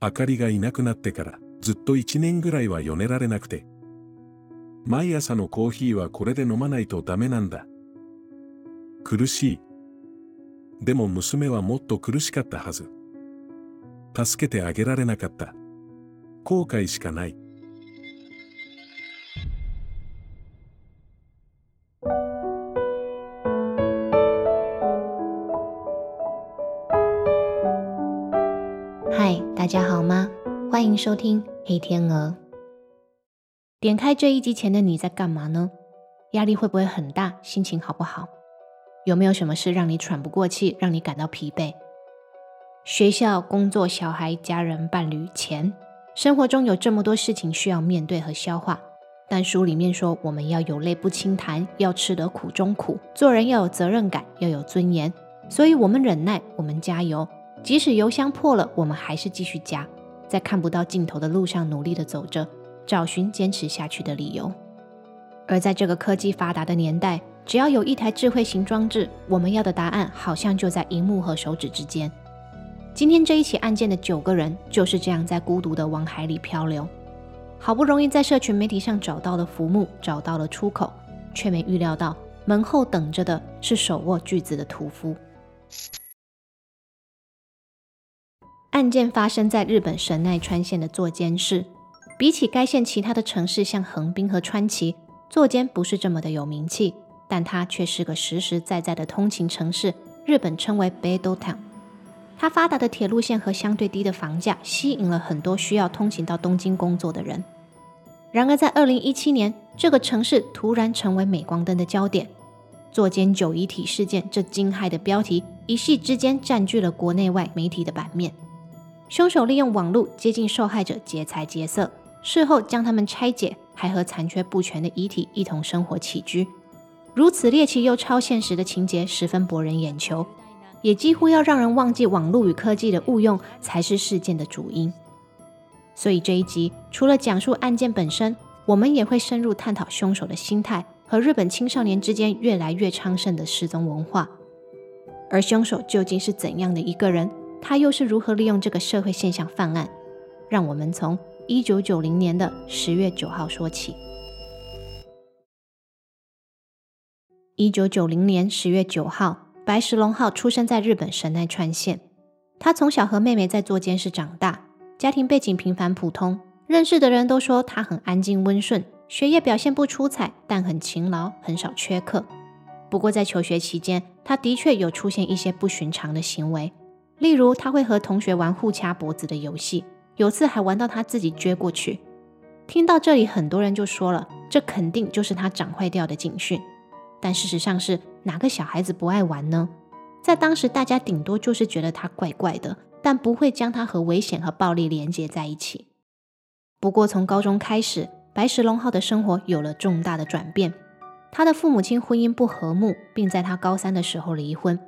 [0.00, 3.66] 明かりがいなくなってからずっと1年ぐらいはよねられなくて。
[4.86, 7.66] 毎朝のコーヒーはこれで飲まないとダメなんだ。
[9.04, 9.60] 苦しい。
[10.80, 12.90] でも娘はもっと苦しかったはず。
[14.16, 15.52] 助けてあげられなかった。
[16.44, 17.36] 後悔しかない。
[29.68, 30.26] 家好吗？
[30.72, 32.34] 欢迎收听黑天鹅。
[33.78, 35.70] 点开这一集前的你在干嘛呢？
[36.32, 37.34] 压力会不会很大？
[37.42, 38.26] 心情好不好？
[39.04, 41.74] 有没有什么事让你喘不过气，让你感到疲惫？
[42.86, 45.74] 学校、工作、小孩、家人、伴侣、钱，
[46.14, 48.80] 生活中有这么多事情需要面对和消化。
[49.28, 55.12] 但书里面说，我们要有泪不轻弹，要吃得苦中苦，做人要有责任感，要有尊严。
[55.50, 57.28] 所以，我们忍耐，我们加油。
[57.62, 59.86] 即使油箱破了，我们还是继续加，
[60.26, 62.46] 在看不到尽头的路上努力的走着，
[62.86, 64.50] 找寻坚持下去的理由。
[65.46, 72.10] 而在这个科技发达的年代，只要有一台智慧型装置，我们要的答案好像就在荧幕和手指之间。
[72.94, 76.86] 今天这一起案件的九个人就是这样在孤独的往海里漂流，
[77.58, 80.92] 好不容易在社群媒体上找到了浮木，找到了出口，
[81.32, 85.14] 却没预料到门后等着的是手握锯子的屠夫。
[88.70, 91.64] 案件发生在日本神奈川县的座间市，
[92.18, 94.94] 比起该县其他的城市，像横滨和川崎，
[95.30, 96.94] 座间不是这么的有名气，
[97.26, 99.94] 但它却是个实实在在的通勤城市。
[100.24, 101.56] 日本称为 Bedo Town。
[102.36, 107.42] 它发达的铁路线和相对低的房价，吸引了很多需要通勤到东京工作的人。
[108.30, 112.28] 然而，在二零一七年，这个城市突然成为镁光灯的焦点。
[112.92, 118.32] 座间九遗体事件这惊骇的标题，一夕之间占据了国内外媒体的版面。
[119.08, 121.90] 凶手利用网络接近受害者，劫财劫色，
[122.22, 126.46] 事后将他们拆解，还和残缺不全的遗体一同生活起居。
[127.14, 130.26] 如此猎奇又超现实的情节，十分博人眼球，
[130.82, 134.92] 也几乎要让人忘记网络与科技的误用才是事件的主因。
[135.94, 144.28] 所以这一集除了讲述案件本身，我们也会深入探讨凶手的心态和日本青少年之间越来越昌盛的失踪文化。
[145.30, 147.28] 而凶手究竟是怎样的一个人？
[147.60, 149.88] 他又是如何利用这个社会现象犯案？
[150.48, 153.94] 让我们从一九九零年的十月九号说起。
[157.56, 162.00] 一九九零年十月九号，白石龙浩出生在日本神奈川县。
[162.58, 164.64] 他从小和妹妹在做间室长大，
[164.96, 166.40] 家庭背景平凡普通。
[166.66, 172.24] 认识的人都说他很安静温顺，学业表现不出彩，但很勤劳，很少缺课。
[172.90, 176.72] 不过在求学期间，他的确有出现一些不寻常的行为。
[177.18, 179.84] 例如，他会和同学玩互掐脖子的游戏，
[180.16, 182.00] 有次还玩到他自己撅过去。
[182.66, 186.60] 听到这里，很多人就说了，这肯定就是他长坏掉的警讯。
[187.20, 189.68] 但事实上是哪个小孩子不爱玩呢？
[190.22, 195.86] 在当时，大家顶多就是觉得他怪怪的，但不会将他和危险和暴力连接在一起。
[196.78, 200.72] 不过，从高中开始，白石龙浩的生活有了重大的转变。
[201.32, 204.78] 他的父母亲婚姻不和睦，并在他高三的时候离婚。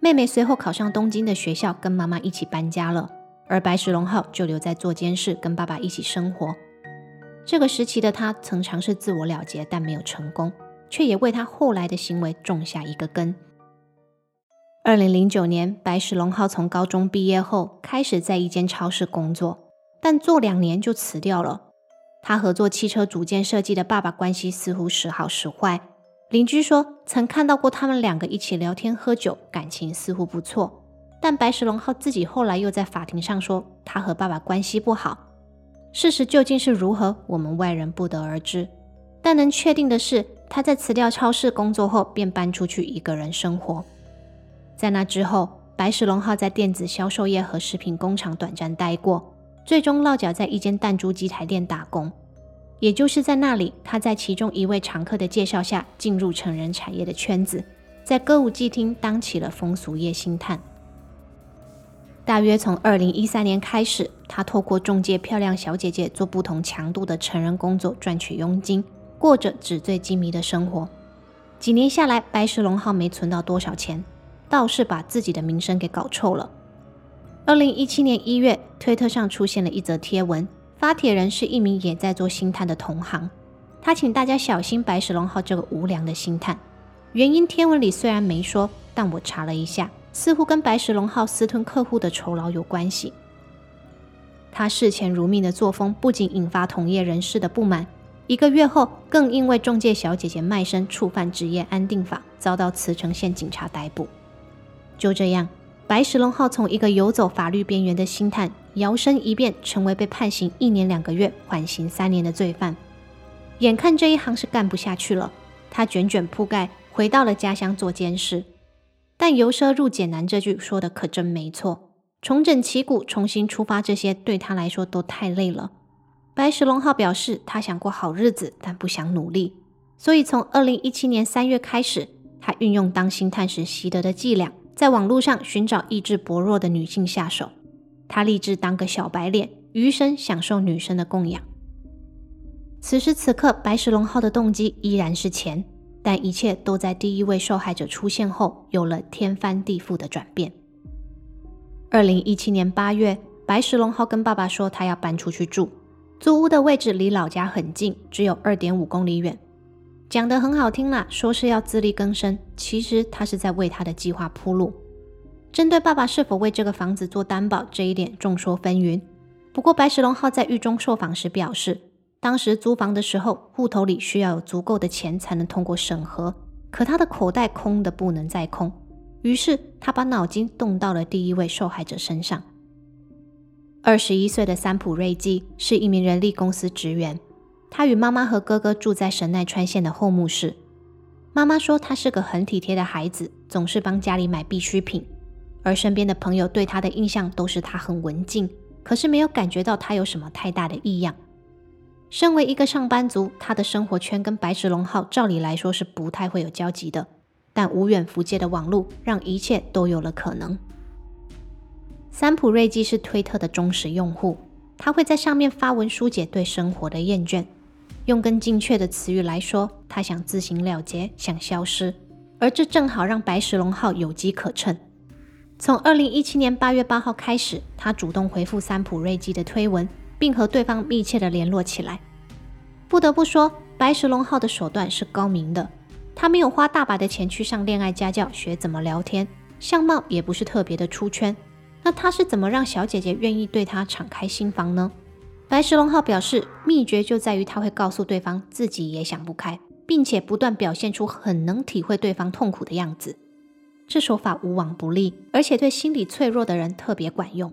[0.00, 3.10] 妹妹随后考上东京的学校，跟妈妈一起搬家了，
[3.48, 6.54] 而白石龙浩就留在座间市跟爸爸一起生活。
[7.44, 10.52] 这个时期的他曾尝试自我了结，但没有成功，
[10.90, 13.34] 却也为他后来的行为种下一个根。
[14.84, 19.70] 二零零九年，白石龙浩从高中毕业后，开始在一间超市工作，
[20.00, 21.62] 但做两年就辞掉了。
[22.22, 25.80] 他合作汽车组件设计的爸爸关系似乎时好时坏。
[26.30, 30.82] 邻居说，曾看到过他们两个一起聊天喝酒，感情似乎不错。
[31.20, 35.16] 但白石龙浩自己后来又在法庭上说，他和爸爸关系不好。
[35.92, 38.66] 事实究竟是如何，我们外人不得而知。
[39.22, 43.84] 但能确定的是，他在辞掉超市工作后，便搬出去一个人生活。
[44.76, 49.32] 在那之后，白石龙浩在电子销售业和食品工厂短暂待过，
[49.64, 52.10] 最终落脚在一间弹珠机台店打工。
[52.78, 57.64] 也就是在那里，他在其中一位常客的介绍下进入成人产业的圈子，
[58.04, 60.60] 在歌舞伎厅当起了风俗业星探。
[62.24, 68.84] 大约从二零一三年开始，他透过中介漂亮小姐姐做不同强度的成人工作赚取佣金，
[69.18, 70.88] 过着纸醉金迷的生活。
[71.58, 74.04] 几年下来，白石龙浩没存到多少钱，
[74.48, 76.50] 倒是把自己的名声给搞臭了。
[77.46, 80.46] 二零一七年一月，推特上出现了一则贴文。
[80.78, 83.30] 发帖人是一名也在做星探的同行，
[83.80, 86.58] 他请大家小心白石龙浩这个无良的星探。
[87.12, 93.12] 原因天文里虽然没说，但我查了一下，似乎跟白石龙浩私吞客户的酬劳有关系。
[94.52, 97.86] 他视钱如命的作风不仅引发同业人士的不满，
[98.26, 104.06] 一个月后更因为中介小姐姐卖身触犯职业安定法，遭到茨城县警察逮捕。
[104.98, 105.48] 就这样，
[105.86, 112.76] 白石龙浩从一个游走法律边缘的星探，摇身一变成为被判刑一年两个月、缓刑三年的罪犯。
[113.60, 115.30] 眼看这一行是干不下去了，
[115.70, 118.42] 他卷卷铺盖回到了家乡做监事。
[119.16, 125.70] 但由奢入俭难这句说的可真没错，重整旗鼓、重新出发，这些对他来说都太累了。
[126.34, 129.54] 白石龙浩表示，他想过好日子，但不想努力，
[129.96, 132.08] 所以从二零一七年三月开始，
[132.40, 137.48] 他运用当星探时习得的伎俩，在网络上寻找意志薄弱的女性下手。
[138.06, 141.42] 他立志当个小白脸，余生享受女生的供养。
[142.80, 145.64] 此时此刻，白石龙浩的动机依然是钱。
[146.02, 150.52] 但一切都在第一位受害者出现后有了天翻地覆的转变。
[151.90, 155.68] 二零一七年八月，白石龙浩跟爸爸说他要搬出去住，
[156.20, 159.36] 租屋的位置离老家很近，只有二点五公里远。
[160.08, 164.72] 讲得很好听啦，说是要自力更生，其实他是在为他的计划铺路。
[165.52, 169.00] 针对爸爸是否为这个房子做担保这一点，众说纷纭。
[169.52, 171.80] 不过白石龙浩在狱中受访时表示。
[172.18, 176.34] 当时租房的时候，户头里需要有足够的钱才能通过审核，
[176.70, 178.72] 可他的口袋空的不能再空，
[179.22, 182.42] 于是他把脑筋动到了第一位受害者身上。
[183.82, 187.20] 二十一岁的三浦瑞纪是一名人力公司职员，
[187.70, 190.56] 他与妈妈和哥哥住在神奈川县的后木市。
[191.32, 195.06] 妈妈说他是个很体贴的孩子，总是帮家里买必需品，
[195.62, 198.48] 而身边的朋友对他的印象都是他很文静，
[198.82, 201.14] 可是没有感觉到他有什么太大的异样。
[202.08, 207.06] 身为一个上班族，他的生活圈跟白石龙浩照理来说是不太会有交集的。
[207.52, 210.58] 但无远弗届的网络让一切都有了可能。
[212.10, 214.36] 三浦瑞纪是推特的忠实用户，
[214.78, 217.44] 他会在上面发文疏解对生活的厌倦。
[218.06, 221.94] 用更精确的词语来说，他想自行了结，想消失。
[222.40, 224.76] 而这正好让白石龙浩有机可乘。
[225.58, 229.88] 从二零一七年八月八号开始，他主动回复三浦瑞纪的推文。
[230.18, 232.00] 并和对方密切的联络起来。
[232.88, 235.68] 不得不说，白石龙浩的手段是高明的。
[236.14, 239.28] 他没有花大把的钱去上恋爱家教学怎么聊天，
[239.60, 241.36] 相貌也不是特别的出圈。
[241.82, 244.90] 那他是怎么让小姐姐愿意对他敞开心房呢？
[245.48, 253.16] 白石龙浩表示，秘诀就在于他会告诉对方自己也想不开，并且不断表现出很能体会对方痛苦的样子。
[253.86, 257.52] 这手法无往不利，而且对心理脆弱的人特别管用。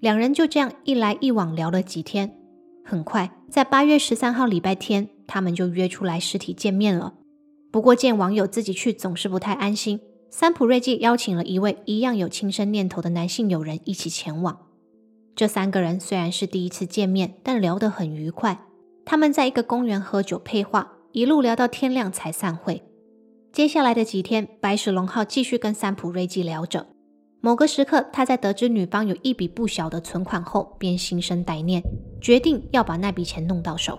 [0.00, 2.36] 两人就这样一来一往聊了几天，
[2.84, 7.14] 很快在八月十三号礼拜天，他们就约出来实体见面了。
[7.70, 9.98] 不过见网友自己去总是不太安心，
[10.28, 14.58] 三浦瑞纪邀请了一位一样有轻生念头的男性友人一起前往。
[15.36, 18.66] 这三个人虽然是第一次见面，但聊得很愉快。
[19.04, 22.82] 他们在一个公园喝酒配话，一路聊到天亮才散会。
[23.52, 26.86] 接下来的几天，白石龙浩继续跟三浦瑞纪聊着。
[27.40, 31.82] 某个时刻，他在得知女方有一笔不小的存款后，便心生歹念，
[32.20, 33.98] 决定要把那笔钱弄到手。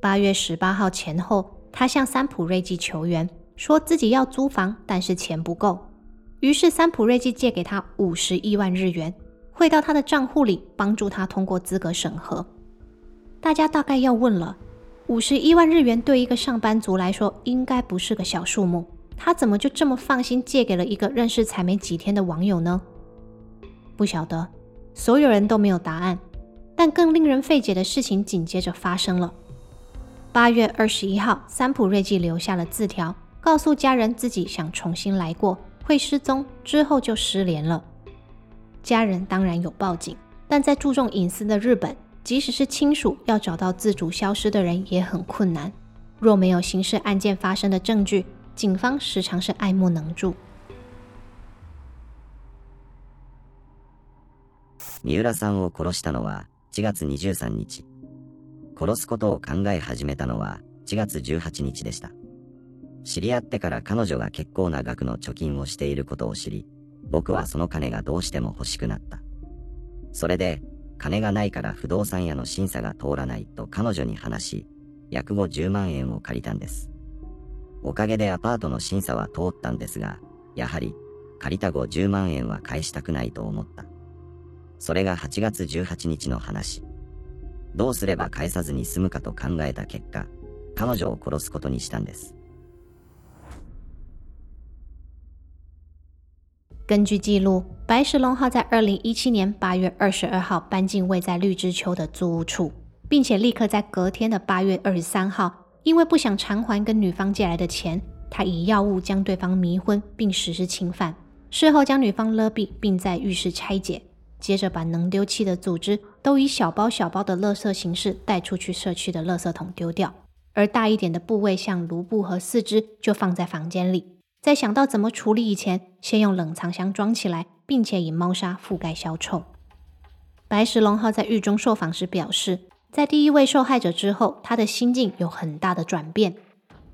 [0.00, 5.78] 八月十八号前后，他向三浦瑞纪求援，说自己要租房，但是钱不够。
[6.40, 9.12] 于是三浦瑞纪借给他五十亿万日元，
[9.52, 12.44] 汇到他的账户里，帮助他通过资格审核。
[13.40, 14.56] 大家大概要问了：
[15.06, 18.84] 五十一万日元对一个上班族来说，应该不是个小数目。
[19.16, 22.80] 他怎么就这么放心借给了一个认识才没几天的网友呢？
[23.96, 24.48] 不晓得，
[24.94, 26.18] 所有人都没有答案。
[26.74, 29.32] 但更令人费解的事情紧接着发生了。
[30.32, 37.84] 八月二十一号，三浦瑞纪留下了字条，告诉家人自己想重新来过，会失踪，之后就失联了。
[38.83, 40.15] 家人当然有报警，
[40.47, 45.71] 但在注重隐私的日本，即使是亲属要找到自主消失的人也很困难。
[46.19, 48.25] 若没有刑事案件发生的证据，
[48.55, 50.33] 警方时常是爱莫能助。
[55.03, 57.85] 三浦さんを殺したのは1月23日。
[58.79, 62.11] 殺すことを考え始めたのは1月18日でした。
[63.03, 66.67] 知り合ってから彼女が結構な額の貯金をしていることを知り、
[67.12, 69.20] 僕はその金がどうしても欲しくなった。
[70.12, 70.62] それで、
[70.96, 74.66] 金がないから不動産屋の審査が通らないと彼女に話し、
[75.10, 76.90] 約後10万円を借りたんです。
[77.82, 80.20] おかげでアパートの審査は通ったんですが、
[80.56, 80.94] やはり
[81.38, 83.84] 借りた後10万円は返したくないと思った。
[84.78, 86.82] それが8月18日の話。
[87.74, 90.26] どうすれば返さずに済むかと考えた結果、
[90.74, 92.34] 彼女を殺すことにしたんです。
[96.92, 102.70] 根据记录，白石龙号在二零一七年八月二十二号搬进位在绿之丘的租屋处，
[103.08, 105.50] 并且立刻在隔天的八月二十三号，
[105.84, 107.98] 因为不想偿还跟女方借来的钱，
[108.30, 111.14] 他以药物将对方迷昏，并实施侵犯。
[111.50, 114.02] 事后将女方勒毙，并在浴室拆解，
[114.38, 120.12] 接着把能丢弃的组织都以小包小包的垃圾形式带出去社区的垃圾桶丢掉。
[120.52, 124.04] 而大一点的部位，像颅部和四肢，就放在房间里。
[124.42, 129.44] 在想到怎么处理以前，先用冷藏箱装起来，并且以猫砂覆盖消臭。
[130.48, 132.58] 白石龙号在狱中受访时表示，
[132.90, 136.34] 在第一位受害者之后，他的心境有很大的转变。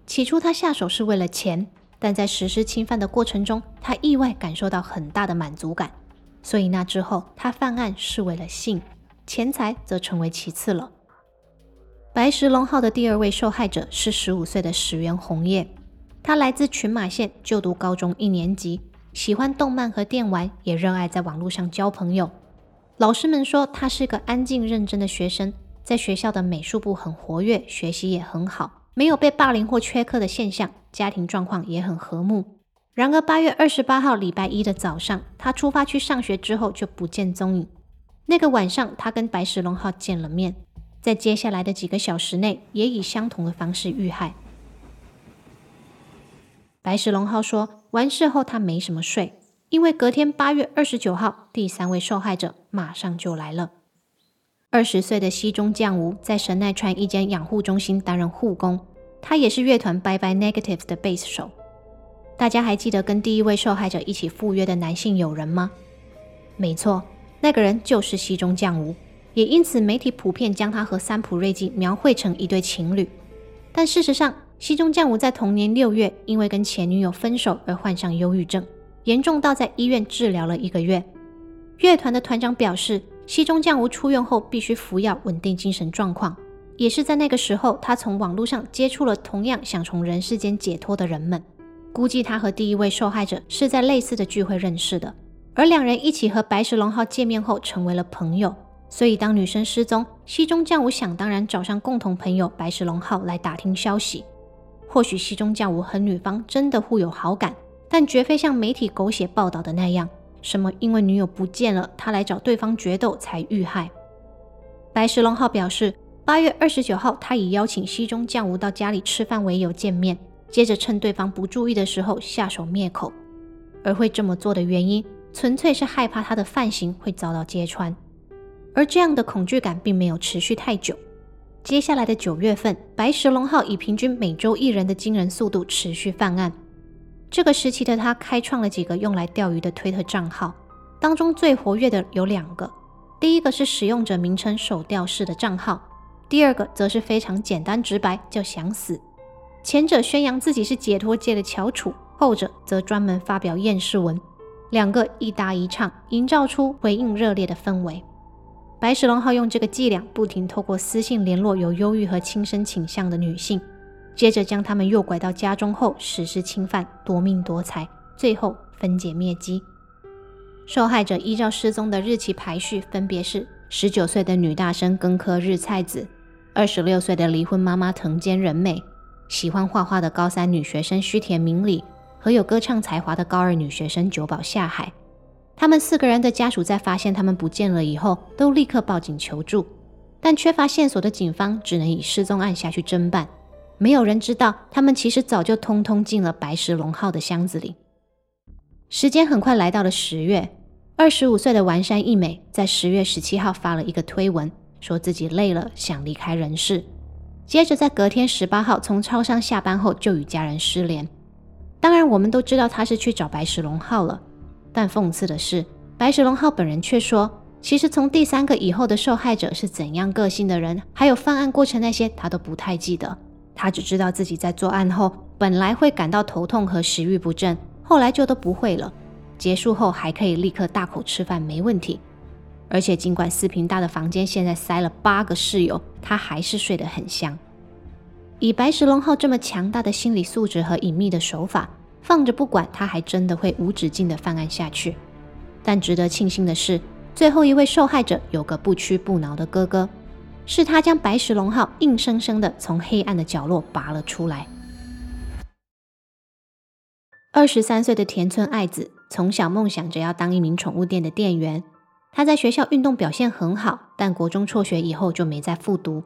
[0.06, 1.66] 起初他下手是为了钱，
[1.98, 5.90] 但在实施侵犯的过程中，他意外感受到很大的满足感。
[6.42, 8.82] 所以那之后，他犯案是为了性，
[9.26, 10.90] 钱财则成为其次了。
[12.12, 15.66] 白石龙号的第二位受害者是十五岁的石原红叶，
[16.28, 18.82] 他来自群马县，就读高中一年级，
[19.14, 22.30] 喜欢动漫和电玩，也热爱在网络上交朋友。
[22.98, 32.44] 老师们说他是个安静认真的学生，在学校的美术部很活跃，学习也很好，没有被霸凌或缺课的现象，家庭状况也很和睦。
[32.92, 37.66] 然而八月二十八号礼拜一的早上，他出发去上学之后就不见踪影。
[38.26, 40.54] 那个晚上，他跟白石龙浩见了面。
[41.00, 44.34] 在接下来的几个小时内，也以相同的方式遇害。
[46.82, 49.34] 白石龙浩说，完事后他没什么睡，
[49.68, 53.72] 因为隔天八月二十九号，第三位受害者马上就来了。
[54.70, 58.78] 二十岁的西中将吾在神奈川一间养护中心担任护工，
[59.20, 61.50] 他也是乐团 Bye Bye Negative 的贝斯手。
[62.36, 65.70] 大家还记得跟第一位受害者一起赴约的男性友人吗？
[66.56, 67.02] 没错，
[67.40, 68.94] 那个人就是西中将吾。
[69.34, 73.08] 也因此，媒体普遍将他和三浦瑞纪描绘成一对情侣。
[73.72, 78.66] 但事实上，西中将武在同年六月因为跟前女友分手而患上忧郁症，
[79.04, 81.02] 严重到在医院治疗了一个月。
[81.78, 86.36] 乐团的团长表示，西中将武出院后必须服药稳定精神状况。
[86.76, 91.42] 也是在那个时候，他从网络上接触了同样想从人世间解脱的人们。
[91.92, 95.14] 估计他和第一位受害者是在类似的聚会认识的，
[95.54, 98.54] 而两人一起和白石龙号见面后成为了朋友。
[98.88, 104.24] 所以，当女生失踪，西中将武想当然找上共同朋友白石龙号来打听消息。
[104.88, 107.54] 或许西中将武和女方真的互有好感，
[107.88, 110.08] 但绝非像媒体狗血报道的那样，
[110.40, 113.90] 什么因为女友不见了，他来找对方决斗才遇害。
[114.92, 120.18] 白石龙浩表示，八月二十九号，他以邀请西中将武到家里吃饭为由见面，
[120.50, 123.12] 接着趁对方不注意的时候下手灭口。
[123.84, 127.94] 而会这么做的原因，纯粹是害怕他的犯行会遭到揭穿。
[128.74, 130.96] 而这样的恐惧感并没有持续太久。
[131.64, 136.52] 接下来的九月份，白石龙号以平均每周一人的惊人速度持续犯案。
[137.30, 140.54] 这个时期的他开创了几个用来钓鱼的推特账号，
[140.98, 142.70] 当中最活跃的有两个。
[143.20, 145.82] 第一个是使用者名称手钓式的账号，
[146.28, 148.98] 第二个则是非常简单直白，叫想死。
[149.62, 154.18] 前者宣扬自己是解脱界的翘楚，后者则专门发表厌世文，
[154.70, 158.02] 两个一搭一唱，营造出回应热烈的氛围。
[158.80, 163.60] 白石龙号用这个伎俩，不停透过私信联络有忧郁和轻生倾向的女性，
[164.14, 169.60] 接着将她们诱拐到家中后实施侵犯、夺命夺财，最后分解灭机。
[170.64, 176.06] 受害者依照失踪的日期排序，分别是十九岁的女大生根科日菜子，
[176.54, 178.80] 二十六岁的离婚妈妈藤间仁美，
[179.28, 181.82] 喜欢画画的高三女学生须田明里，
[182.20, 184.92] 和有歌唱才华的高二女学生久保夏海。
[185.60, 189.66] 他们四个人的家属在发现他们不见了以后，都立刻报警求助，
[190.20, 193.26] 但缺乏线索的警方只能以失踪案下去侦办。
[193.76, 197.74] 没有人知道，他们其实早就通通进了白石龙号的箱子里。
[198.88, 200.48] 时间很快来到了十月，
[200.94, 204.48] 二十五岁的丸山一美在十月十七号发了一个推文，
[204.78, 206.84] 说自己累了，想离开人世。
[207.46, 211.08] 接着在隔天十八号从超商下班后就与家人失联。
[211.80, 214.22] 当然，我们都知道他是去找白石龙号了。
[214.72, 215.64] 但讽刺的是，
[215.96, 223.16] 白石龙浩本人却说，其实从第三个以后的受害者是怎样个性的人，还有犯案过程那些，他都不太记得。
[223.54, 228.92] 他只知道自己在作案后，本来会感到头痛和食欲不振，后来就都不会了。
[229.36, 231.98] 结束后还可以立刻大口吃饭，没问题。
[232.68, 237.36] 而且尽管四平大的房间现在塞了八个室友，他还是睡得很香。
[238.38, 241.68] 以白石龙浩这么强大的心理素质和隐秘的手法。
[242.02, 244.96] 放着不管，他还真的会无止境的犯案下去。
[245.62, 246.80] 但值得庆幸的是，
[247.14, 249.88] 最后一位受害者有个不屈不挠的哥哥，
[250.46, 254.46] 是他将白石龙号硬生生的从黑暗的角落拔了出来。
[257.32, 261.62] 二十三岁的田村爱子从小梦想着要当一名宠物店的店员。
[262.10, 266.02] 他在学校运动表现很好，但国中辍学以后就没再复读。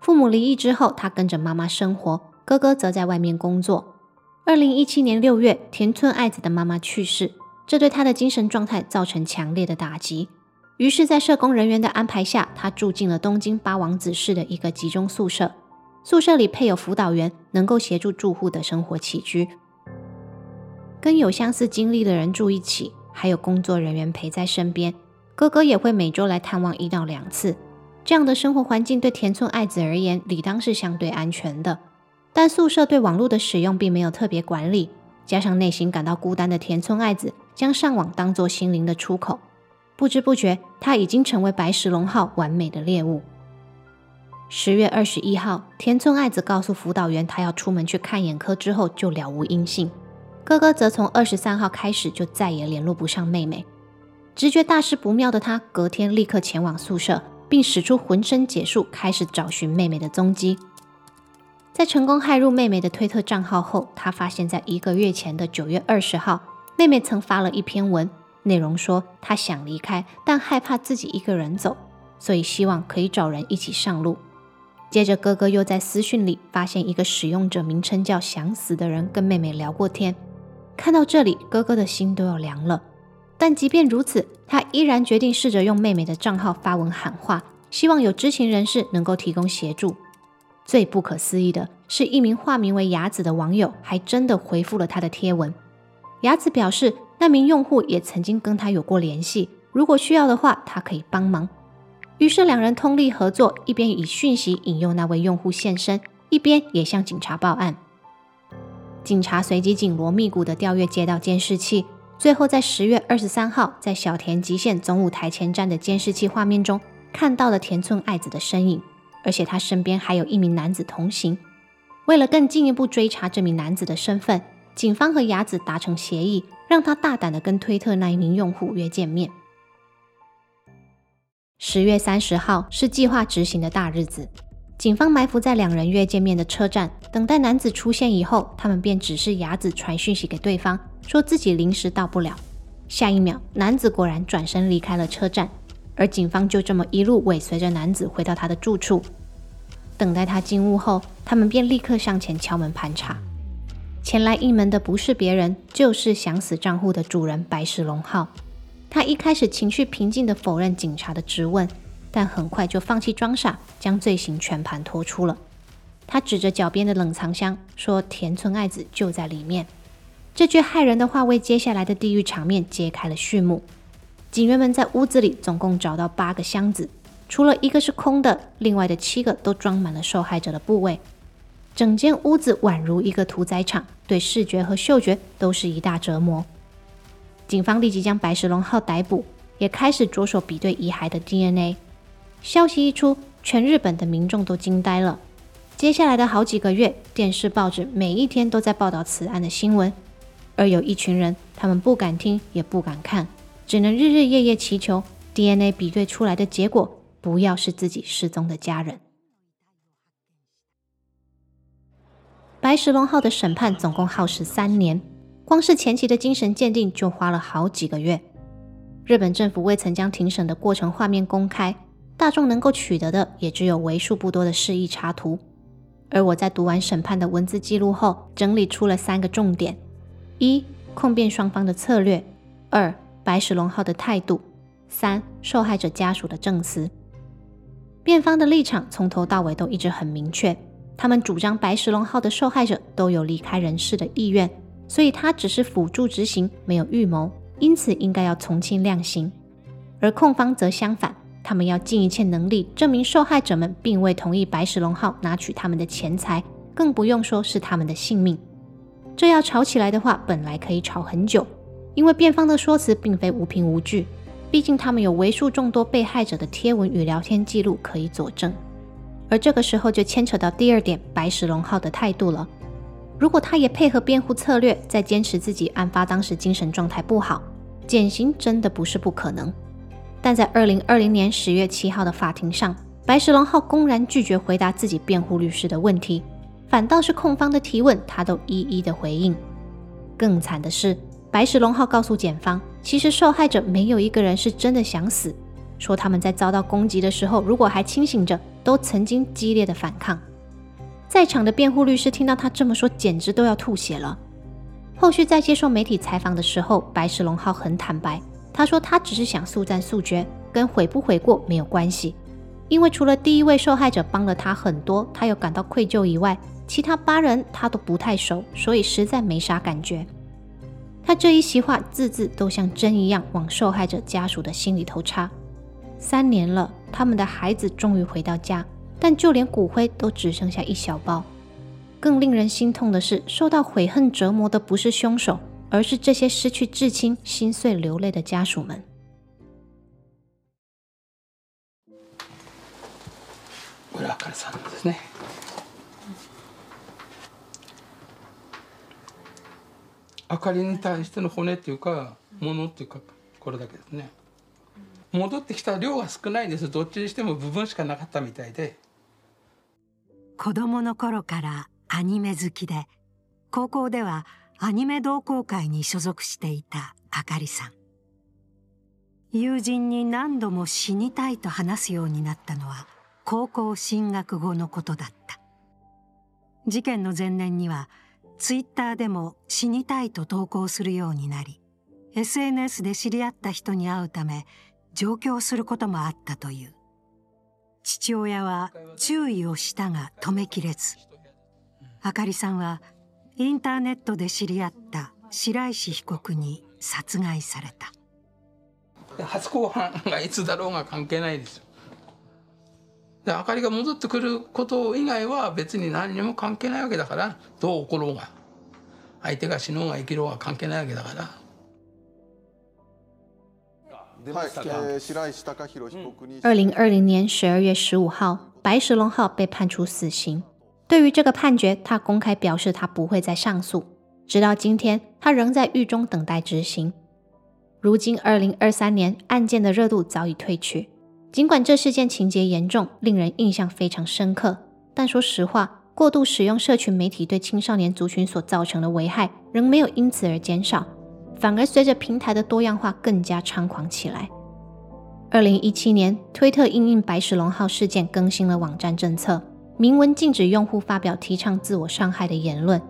[0.00, 3.97] 父母离异之后，他跟着妈妈生活，哥哥则在外面工作。
[4.48, 7.32] 二零一七年六月，田村爱子的妈妈去世，
[7.66, 10.30] 这对她的精神状态造成强烈的打击。
[10.78, 15.52] 于是，在社工人员的安排下，她住进了东京八王子市的一个集中宿舍。
[16.02, 19.46] 宿舍里配有辅导员，能够协助住户的生活起居。
[20.98, 24.94] 跟有相似经历的人住一起，还有工作人员陪在身边。
[25.34, 27.54] 哥哥也会每周来探望一到两次。
[28.02, 31.80] 这样的生活环境对田村爱子而言，理当是相对安全的。
[32.40, 34.90] 但宿舍对网络的使用并没有特别管理，
[35.26, 39.40] 加上内心感到孤单的田村爱子，将上网当作心灵的出口。
[39.96, 43.22] 不知不觉，他已经成为白石龙号完美的猎物。
[44.48, 49.90] 十月二十一号，田村爱子告诉辅导员，他要出门去看眼科，之后就了无音信。
[50.44, 53.64] 哥哥则从二十三号开始就再也联络不上妹妹。
[54.36, 60.56] 直觉大事不妙的他，隔天立刻前往宿舍，并使出浑身解数，开始找寻妹妹的踪迹。
[61.78, 66.40] 在成功害入妹妹的推特账号后，他发现，在一个月前的九月二十号，
[66.76, 68.10] 妹妹曾发了一篇文，
[68.42, 71.76] 内容说她想离开，但害怕自己一个人走，
[72.18, 74.16] 所以希望可以找人一起上路。
[74.90, 80.16] 接着，哥哥又在私讯里发现一个使用者名称叫“想死”的人跟妹妹聊过天。
[80.76, 82.82] 看到这里，哥哥的心都要凉了。
[83.38, 89.94] 但即便如此，他依然决定试着用妹妹的账号发文喊话，希望有知情人士能够提供协助。
[90.68, 95.54] 最不可思议的是，一名化名为雅子的网友还真的回复了他的贴文。
[96.20, 101.48] 雅子表示，那名用户也曾经跟他有过联系，如果需要的话，他可以帮忙。
[102.18, 105.98] 于是两人通力合作，一边以讯息引诱那位用户现身，
[106.28, 107.74] 一边也向警察报案。
[109.02, 111.86] 警察随即紧锣密鼓地调阅街道监视器，
[112.18, 116.78] 最后在十月二十三号，在小田急线总武台前站的监视器画面中，
[117.10, 118.82] 看到了田村爱子的身影，
[119.24, 121.38] 而且他身边还有一名男子同行。
[122.06, 124.40] 为了更进一步追查这名男子的身份，
[124.74, 129.30] 警方和雅子达成协议，让他大胆地跟推特那一名用户约见面。
[131.58, 134.28] 十月三十号是计划执行的大日子，
[134.78, 142.34] 警方埋伏在两人约见面的车站，等待男子出现以后，他们便指示雅子传讯息给对方，说自己临时到不了。
[142.86, 145.50] 下一秒，男子果然转身离开了车站，
[145.98, 149.02] 而警方就这么一路尾随着男子回到他的住处。
[149.96, 153.18] 等待他进屋后，他们便立刻上前敲门盘查。
[154.04, 158.28] 前来应门的不是别人，就是想死账户的主人白石龙浩。
[158.88, 161.68] 他一开始情绪平静地否认警察的质问，
[162.12, 165.36] 但很快就放弃装傻，将罪行全盘托出了。
[166.06, 169.66] 他指着脚边的冷藏箱说：“田村爱子就在里面。”
[170.34, 173.62] 这句骇人的话为接下来的地狱场面揭开了序幕。
[174.30, 176.88] 警员们在屋子里总共找到八个箱子，
[177.28, 181.00] 除了一个是空的，另外的七个都装满了受害者的部位。
[181.74, 186.44] 整间屋子宛如一个屠宰场，对视觉和嗅觉都是一大折磨。
[187.46, 189.24] 警方立即将白石龙号逮捕，
[189.58, 191.76] 也开始着手比对遗骸的 DNA。
[192.42, 195.18] 消息一出，全日本的民众都惊呆了。
[195.76, 199.92] 接下来的好几个月，电视、报纸每一天都在报道此案的新闻，
[200.56, 203.26] 而有一群人，他们不敢听，也不敢看，
[203.68, 205.02] 只能日日夜夜祈求
[205.34, 208.98] DNA 比对出来的结果不要是自己失踪的家人。
[212.60, 215.00] 白石龙号的审判总共耗时三年。
[215.44, 218.20] 光是前期的精神鉴定就花了好几个月。
[219.06, 221.74] 日本政府未曾将庭审的过程画面公开，
[222.18, 225.38] 大众能够取得的也只有为数不多的示意插图。
[226.10, 229.74] 而我在读完审判的文字记录后，整理出了三个重点：
[230.38, 230.62] 一、
[230.94, 232.20] 控辩双方的策略；
[232.68, 232.94] 二、
[233.28, 234.40] 白石龙号的态度；
[234.88, 236.90] 三、受害者家属的证词。
[238.02, 240.56] 辩方的立场从头到尾都一直很明确，
[240.96, 244.48] 他们主张白石龙号的受害者都有离开人世的意愿。
[244.88, 249.30] 所以他只是辅助执行，没有预谋，因此应该要从轻量刑。
[250.00, 251.14] 而控方则相反，
[251.44, 256.42] 他们要尽一切能力证明受害者们并未同意白石龙号拿取他们的钱财，
[256.74, 258.38] 更不用说是他们的性命。
[259.14, 261.46] 这要吵起来的话，本来可以吵很久，
[261.98, 264.06] 因为辩方的说辞并非无凭无据，
[264.52, 268.54] 毕竟他们有为数众多被害者的贴文与聊天记录可以佐证。
[269.28, 272.46] 而这个时候就牵扯到第二点，白石龙浩的态度了。
[273.18, 277.42] 如果他也配合辩护策略，在坚持自己案发当时精神状态不好，
[277.84, 279.52] 减刑真的不是不可能。
[280.22, 286.22] 但在二零二零年十月七号的法庭上，白石龙浩公然拒绝回答自己辩护律师的问题，
[286.68, 289.34] 反倒是控方的提问他都一一的回应。
[290.16, 290.96] 更惨的是，
[291.30, 295.34] 白石龙浩告诉检方，其实受害者没有一个人是真的想死，
[295.78, 300.18] 说他们在遭到攻击的时候，如果还清醒着，都曾经激烈的反抗。
[301.06, 304.18] 在场的辩护律师听到他这么说，简直都要吐血了。
[304.96, 308.20] 后续在接受媒体采访的时候，白石龙浩很坦白，
[308.52, 312.14] 他说他只是想速战速决，跟悔不悔过没有关系。
[312.68, 316.36] 因为除了第一位受害者帮了他很多，他有感到愧疚以外，
[316.66, 320.06] 其他八人他都不太熟，所以实在没啥感觉。
[321.07, 325.29] 他这一席话字字都像针一样往受害者家属的心里头插。
[325.99, 328.65] 三年了，他们的孩子终于回到家，
[328.99, 331.23] 但就连骨灰都只剩下一小包。
[331.99, 338.83] 更令人心痛的是，受到悔恨折磨的不是凶手，而是这些失去至亲、心碎流泪的家属们。
[343.93, 344.97] これあかりさんですね
[350.28, 353.00] あかりに対しての骨っていうかものっていうか
[353.40, 354.10] これだけですね。
[355.10, 356.70] 戻ってきた量が少ないんです。
[356.70, 358.78] どっちにしても部分しかなかったみたいで。
[360.36, 362.86] 子供の頃からアニメ好きで
[363.50, 364.26] 高校では
[364.58, 367.72] アニメ同好会に所属していたあかりさん。
[369.32, 372.86] 友人に何度も死にたいと話すようになったのは
[373.24, 375.40] 高校進学後のことだった。
[376.66, 377.88] 事件の前年には
[378.38, 381.60] ツイッターでも死にたいと投稿するようになり
[382.14, 384.46] SNS で知り合った人に会うため
[384.94, 386.74] 上京することもあったという。
[387.82, 390.96] 父親は注意をしたが止めきれず。
[392.02, 392.82] あかりさんは
[393.36, 397.92] インターネットで知り合った白石被告に殺害された。
[399.24, 401.64] 初公判がいつだろうが関係ないですよ。
[403.27, 408.29] であかりが戻ってくること以外は別に何にも関係ないわけだからどう起ころうが
[409.21, 411.29] 相手が死のうが生きろうが関係ないわけだから
[414.25, 414.31] 二
[416.53, 420.41] 零二零年十二月十五号，白石龙浩被判处死刑。
[420.87, 423.83] 对于这个判决，他公开表示他不会再上诉。
[424.25, 426.93] 直到今天，他仍在狱中等待执行。
[427.81, 430.87] 如今二零二三年，案件的热度早已褪去。
[431.30, 434.56] 尽管这事件情节严重，令人印象非常深刻，
[434.94, 440.86] 但说实话，过度使用社群媒体对青少年族群所造成的危害，仍没有因此而减少。
[441.38, 444.28] 反而随着平台的多样化更加猖狂起来。
[445.30, 449.40] 二零一七年，推特因应白石龙号事件更新了网站政策，
[449.76, 452.80] 明文禁止用户发表提倡自我伤害的言论。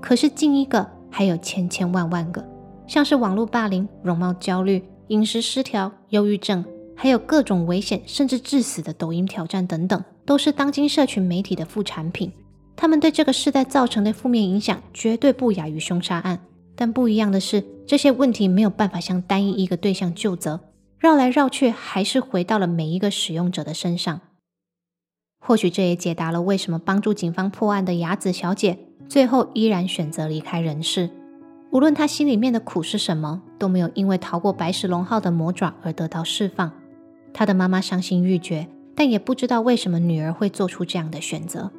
[0.00, 2.42] 可是近一个还有千千万万个，
[2.86, 6.64] 像是网络霸凌、容貌焦虑、饮食失调、忧郁症，
[6.96, 12.32] 还有各种危险甚至致死的抖音挑战等等，都是当今社群媒体的副产品。
[12.76, 16.40] 他们对这个时代造成的负面影响，绝对不亚于凶杀案。
[16.76, 20.60] 但不一样的是，这些问题没有办法向单一一个对象就责，
[20.98, 24.20] 绕来绕去，还是回到了每一个使用者的身上。
[25.38, 28.78] 或许这也解答了为什么帮助警方破案的雅子小姐，
[29.08, 31.10] 最后依然选择离开人世。
[31.70, 36.72] 无论她心里面的苦是什么，都没有因为逃过白石龙号的魔爪而得到释放。
[37.34, 41.70] 她的妈妈伤心欲绝，但也不知道为什么女儿会做出这样的选择。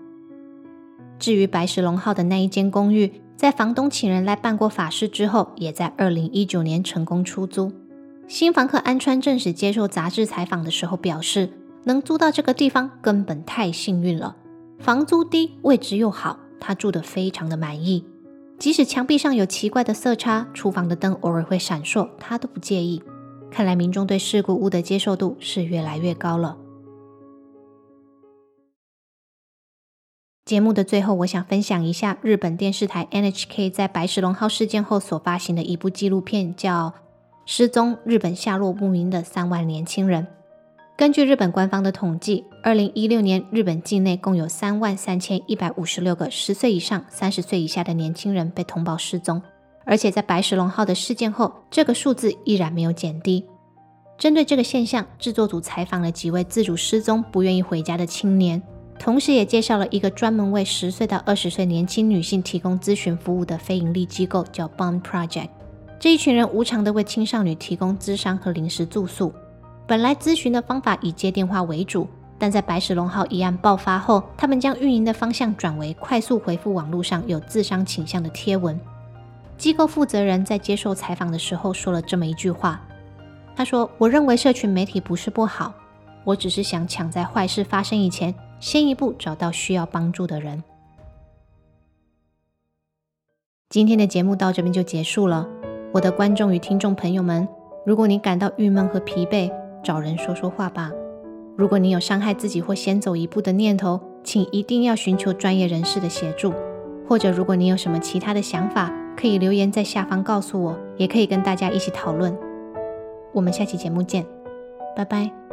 [1.18, 7.72] 至于白石龙号的那一间公寓，在房东请人来办过法事之后，也在二零一九年成功出租。
[8.28, 11.50] 新房客安川正史接受杂志采访的时候表示，
[11.86, 14.36] 能租到这个地方根本太幸运了，
[14.80, 18.04] 房租低，位置又好，他住得非常的满意。
[18.58, 23.02] 即使墙壁上有奇怪的色差，厨房的灯偶尔会闪烁，他都不介意。
[23.56, 26.58] 看来民众对事故屋的接受度是越来越高了。
[30.44, 36.90] 节目的最后，我想分享一下日本电视台 NHK 在白石龙号事件后所发行的一部纪录片，叫
[37.46, 40.24] 《失踪：日本下落不明的三万年轻人》。
[40.98, 49.42] 根据日本官方的统计，二零一六年日本境内共有三万三千一百五十六个十岁以上、三十岁以下的年轻人被通报失踪，
[49.86, 53.46] 而且在白石龙号的事件后，这个数字依然没有减低。
[54.18, 58.62] 针对这个现象，制作组采访了几位自主失踪、不愿意回家的青年。
[58.98, 65.50] 同时，也介绍了一个专门为十岁到二十岁年轻女性提供咨询服务的非营利机构，叫 Bond Project。
[66.00, 69.34] 这一群人无偿的为青少年提供咨商和临时住宿。
[69.86, 72.08] 本来咨询的方法以接电话为主，
[72.40, 78.80] 但在白石龙号一案爆发后，他们将运营的方向转为快速回复网络上有自伤倾向的贴文。
[79.58, 82.82] 机构负责人在接受采访的时候说了这么一句话。
[83.56, 85.74] 他说我认为社群媒体不是不好
[86.26, 90.64] 我只是想抢在坏事发生以前先一步找到需要帮助的人。
[93.70, 95.48] 今天的节目到这边就结束了
[95.94, 97.48] 我的观众与听众朋友们
[97.86, 99.52] 如果你感到郁闷和疲惫
[99.84, 100.92] 找人说说话吧。
[101.58, 106.54] 如果你有伤害自己或先走一步的念头请一定要寻求专业人士的协助。
[107.08, 108.92] 或者如果你有什么其他的想法
[109.26, 112.38] 可以留言在下方告诉我也可以跟大家一起讨论。
[113.34, 114.24] 我们下期节目见
[114.96, 115.45] 拜拜。